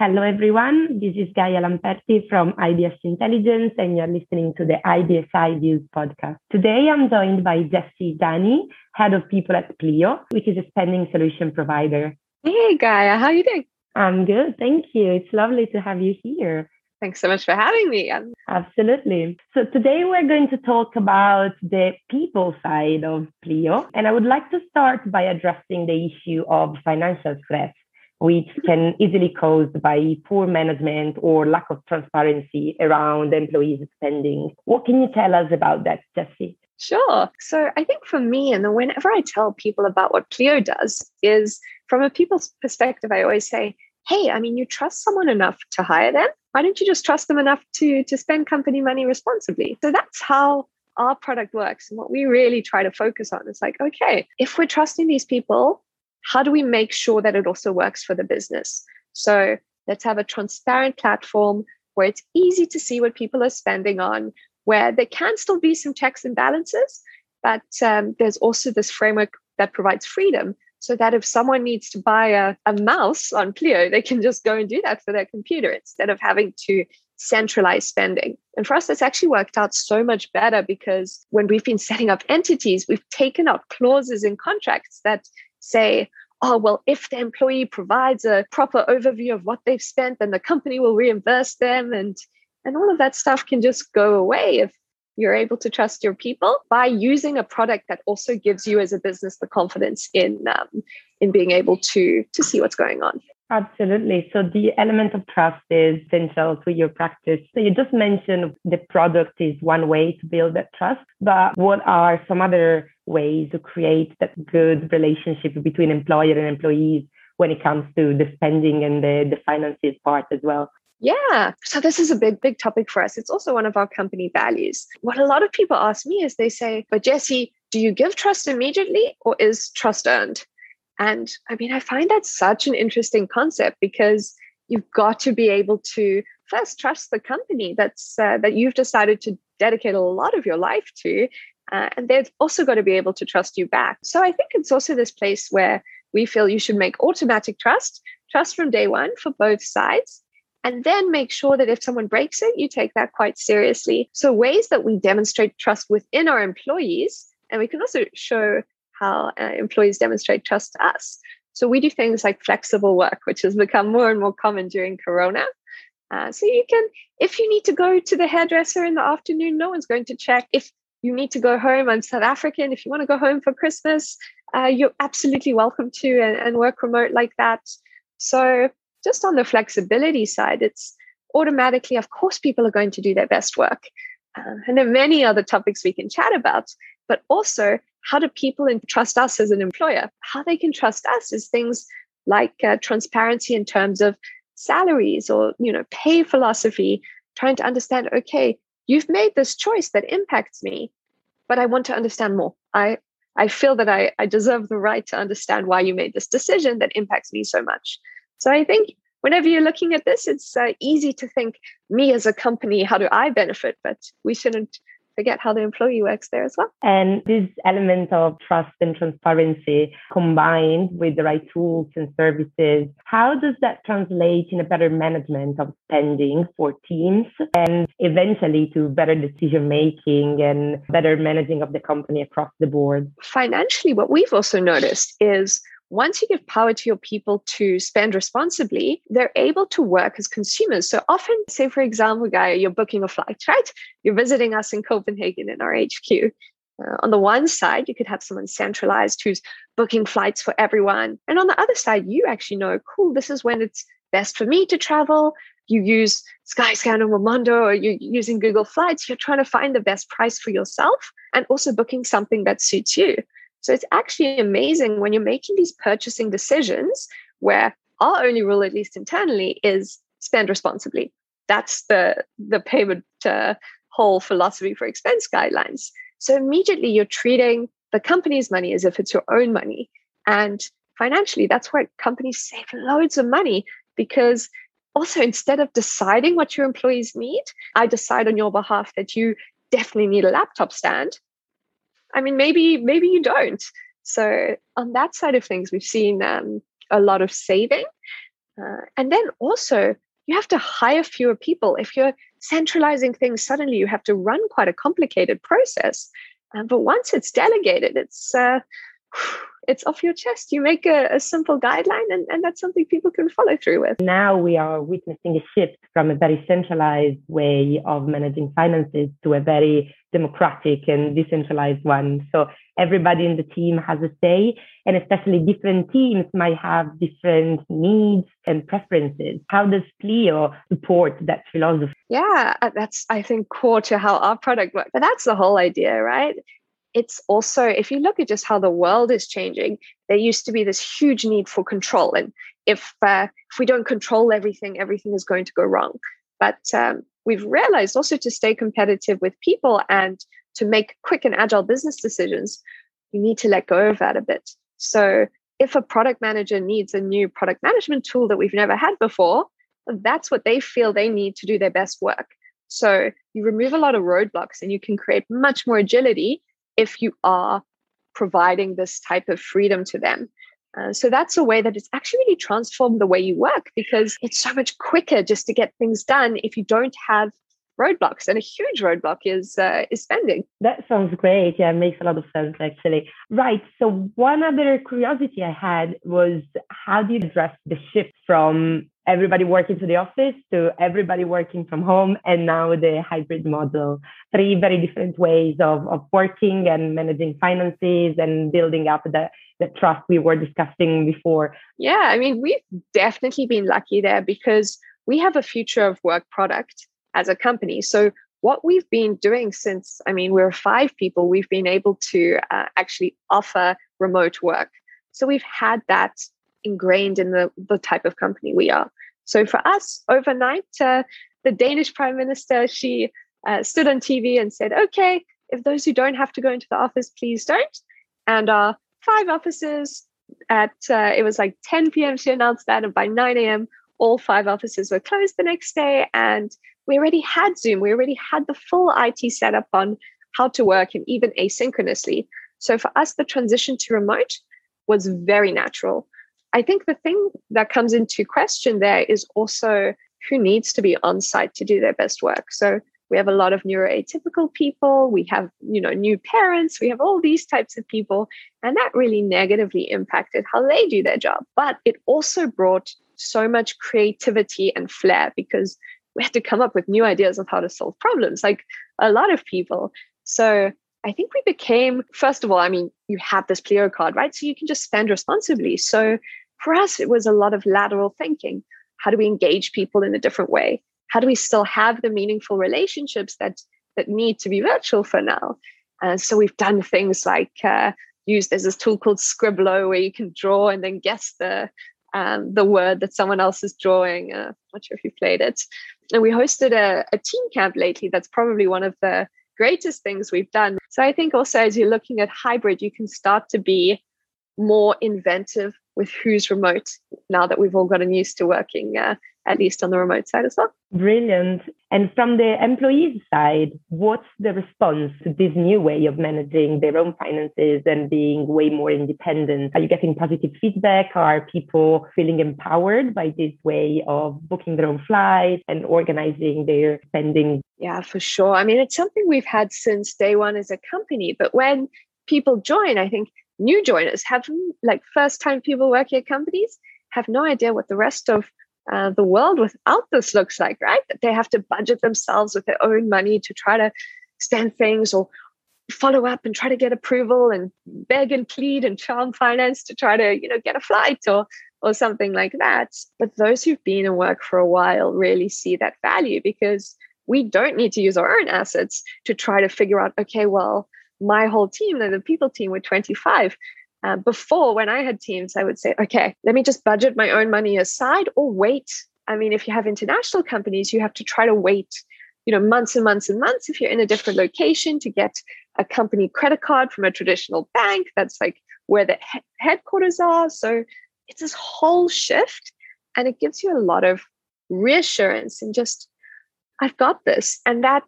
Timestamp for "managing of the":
231.18-231.80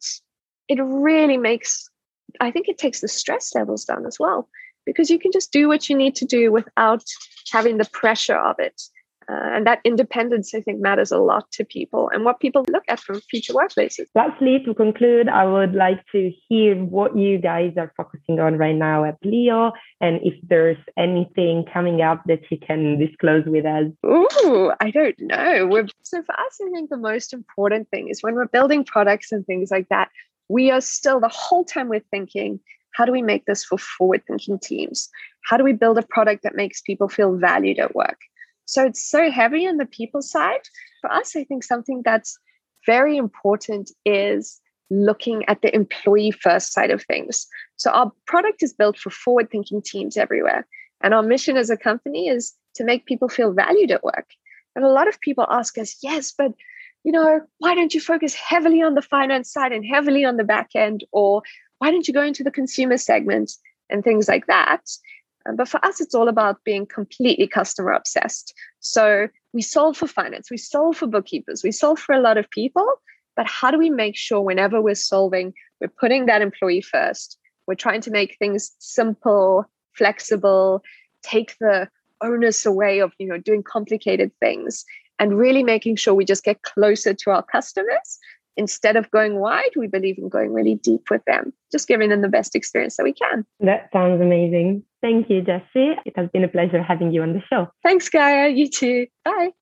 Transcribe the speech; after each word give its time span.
it 0.68 0.80
really 0.82 1.36
makes 1.36 1.88
I 2.42 2.50
think 2.50 2.68
it 2.68 2.78
takes 2.78 3.00
the 3.00 3.08
stress 3.08 3.54
levels 3.54 3.84
down 3.84 4.04
as 4.04 4.18
well 4.18 4.48
because 4.84 5.10
you 5.10 5.18
can 5.18 5.30
just 5.32 5.52
do 5.52 5.68
what 5.68 5.88
you 5.88 5.96
need 5.96 6.16
to 6.16 6.24
do 6.24 6.50
without 6.50 7.04
having 7.52 7.78
the 7.78 7.88
pressure 7.92 8.36
of 8.36 8.56
it. 8.58 8.82
Uh, 9.30 9.50
and 9.54 9.66
that 9.68 9.80
independence, 9.84 10.52
I 10.52 10.60
think, 10.60 10.80
matters 10.80 11.12
a 11.12 11.18
lot 11.18 11.48
to 11.52 11.64
people 11.64 12.10
and 12.12 12.24
what 12.24 12.40
people 12.40 12.64
look 12.68 12.82
at 12.88 12.98
from 12.98 13.20
future 13.20 13.52
workplaces. 13.52 14.06
Lastly, 14.16 14.60
to 14.64 14.74
conclude, 14.74 15.28
I 15.28 15.46
would 15.46 15.74
like 15.74 16.04
to 16.10 16.32
hear 16.48 16.74
what 16.74 17.16
you 17.16 17.38
guys 17.38 17.74
are 17.76 17.92
focusing 17.96 18.40
on 18.40 18.58
right 18.58 18.74
now 18.74 19.04
at 19.04 19.22
Pleo 19.22 19.70
and 20.00 20.18
if 20.24 20.34
there's 20.42 20.76
anything 20.98 21.64
coming 21.72 22.02
up 22.02 22.24
that 22.26 22.42
you 22.50 22.58
can 22.58 22.98
disclose 22.98 23.44
with 23.46 23.64
us. 23.64 23.86
Ooh, 24.04 24.72
I 24.80 24.90
don't 24.90 25.18
know. 25.20 25.68
We're, 25.68 25.86
so 26.02 26.20
for 26.24 26.32
us, 26.32 26.58
I 26.60 26.70
think 26.72 26.90
the 26.90 26.96
most 26.96 27.32
important 27.32 27.88
thing 27.90 28.08
is 28.08 28.24
when 28.24 28.34
we're 28.34 28.48
building 28.48 28.84
products 28.84 29.30
and 29.30 29.46
things 29.46 29.70
like 29.70 29.88
that, 29.90 30.10
we 30.52 30.70
are 30.70 30.82
still 30.82 31.18
the 31.18 31.28
whole 31.28 31.64
time 31.64 31.88
we're 31.88 32.10
thinking, 32.10 32.60
how 32.92 33.06
do 33.06 33.12
we 33.12 33.22
make 33.22 33.46
this 33.46 33.64
for 33.64 33.78
forward 33.78 34.22
thinking 34.26 34.58
teams? 34.58 35.08
How 35.48 35.56
do 35.56 35.64
we 35.64 35.72
build 35.72 35.96
a 35.96 36.02
product 36.02 36.42
that 36.42 36.54
makes 36.54 36.82
people 36.82 37.08
feel 37.08 37.36
valued 37.38 37.78
at 37.78 37.94
work? 37.94 38.18
So 38.66 38.84
it's 38.84 39.02
so 39.02 39.30
heavy 39.30 39.66
on 39.66 39.78
the 39.78 39.86
people 39.86 40.20
side. 40.20 40.60
For 41.00 41.10
us, 41.10 41.34
I 41.34 41.44
think 41.44 41.64
something 41.64 42.02
that's 42.04 42.38
very 42.84 43.16
important 43.16 43.90
is 44.04 44.60
looking 44.90 45.42
at 45.48 45.62
the 45.62 45.74
employee 45.74 46.32
first 46.32 46.74
side 46.74 46.90
of 46.90 47.02
things. 47.04 47.46
So 47.76 47.90
our 47.90 48.12
product 48.26 48.62
is 48.62 48.74
built 48.74 48.98
for 48.98 49.08
forward 49.08 49.50
thinking 49.50 49.80
teams 49.80 50.18
everywhere. 50.18 50.66
And 51.02 51.14
our 51.14 51.22
mission 51.22 51.56
as 51.56 51.70
a 51.70 51.78
company 51.78 52.28
is 52.28 52.52
to 52.74 52.84
make 52.84 53.06
people 53.06 53.30
feel 53.30 53.54
valued 53.54 53.90
at 53.90 54.04
work. 54.04 54.28
And 54.76 54.84
a 54.84 54.92
lot 54.92 55.08
of 55.08 55.20
people 55.20 55.46
ask 55.48 55.78
us, 55.78 55.96
yes, 56.02 56.30
but 56.36 56.52
you 57.04 57.12
know, 57.12 57.40
why 57.58 57.74
don't 57.74 57.94
you 57.94 58.00
focus 58.00 58.34
heavily 58.34 58.82
on 58.82 58.94
the 58.94 59.02
finance 59.02 59.52
side 59.52 59.72
and 59.72 59.84
heavily 59.84 60.24
on 60.24 60.36
the 60.36 60.44
back 60.44 60.70
end? 60.74 61.04
Or 61.12 61.42
why 61.78 61.90
don't 61.90 62.06
you 62.06 62.14
go 62.14 62.22
into 62.22 62.44
the 62.44 62.50
consumer 62.50 62.96
segment 62.96 63.52
and 63.90 64.04
things 64.04 64.28
like 64.28 64.46
that? 64.46 64.82
Uh, 65.46 65.52
but 65.52 65.68
for 65.68 65.84
us, 65.84 66.00
it's 66.00 66.14
all 66.14 66.28
about 66.28 66.62
being 66.64 66.86
completely 66.86 67.46
customer 67.46 67.90
obsessed. 67.90 68.54
So 68.80 69.28
we 69.52 69.62
solve 69.62 69.96
for 69.96 70.06
finance, 70.06 70.50
we 70.50 70.56
solve 70.56 70.96
for 70.96 71.06
bookkeepers, 71.06 71.62
we 71.64 71.72
solve 71.72 71.98
for 71.98 72.14
a 72.14 72.20
lot 72.20 72.38
of 72.38 72.48
people. 72.50 72.86
But 73.34 73.46
how 73.46 73.70
do 73.70 73.78
we 73.78 73.90
make 73.90 74.16
sure 74.16 74.42
whenever 74.42 74.80
we're 74.80 74.94
solving, 74.94 75.54
we're 75.80 75.88
putting 75.88 76.26
that 76.26 76.42
employee 76.42 76.82
first? 76.82 77.38
We're 77.66 77.74
trying 77.74 78.02
to 78.02 78.10
make 78.10 78.36
things 78.38 78.72
simple, 78.78 79.64
flexible, 79.96 80.82
take 81.22 81.56
the 81.58 81.88
onus 82.20 82.64
away 82.64 83.00
of 83.00 83.12
you 83.18 83.26
know 83.26 83.38
doing 83.38 83.62
complicated 83.62 84.30
things 84.38 84.84
and 85.22 85.38
really 85.38 85.62
making 85.62 85.94
sure 85.94 86.14
we 86.14 86.24
just 86.24 86.42
get 86.42 86.62
closer 86.62 87.14
to 87.14 87.30
our 87.30 87.44
customers 87.44 88.18
instead 88.56 88.96
of 88.96 89.08
going 89.12 89.38
wide, 89.38 89.70
we 89.76 89.86
believe 89.86 90.18
in 90.18 90.28
going 90.28 90.52
really 90.52 90.74
deep 90.74 91.02
with 91.12 91.24
them, 91.26 91.52
just 91.70 91.86
giving 91.86 92.10
them 92.10 92.22
the 92.22 92.28
best 92.28 92.56
experience 92.56 92.96
that 92.96 93.04
we 93.04 93.12
can. 93.12 93.46
That 93.60 93.88
sounds 93.92 94.20
amazing. 94.20 94.82
Thank 95.00 95.30
you, 95.30 95.40
Jessie. 95.40 95.94
It 96.04 96.14
has 96.16 96.28
been 96.32 96.42
a 96.42 96.48
pleasure 96.48 96.82
having 96.82 97.12
you 97.12 97.22
on 97.22 97.34
the 97.34 97.42
show. 97.48 97.68
Thanks, 97.84 98.08
Gaia. 98.08 98.48
You 98.48 98.68
too. 98.68 99.06
Bye. 99.24 99.50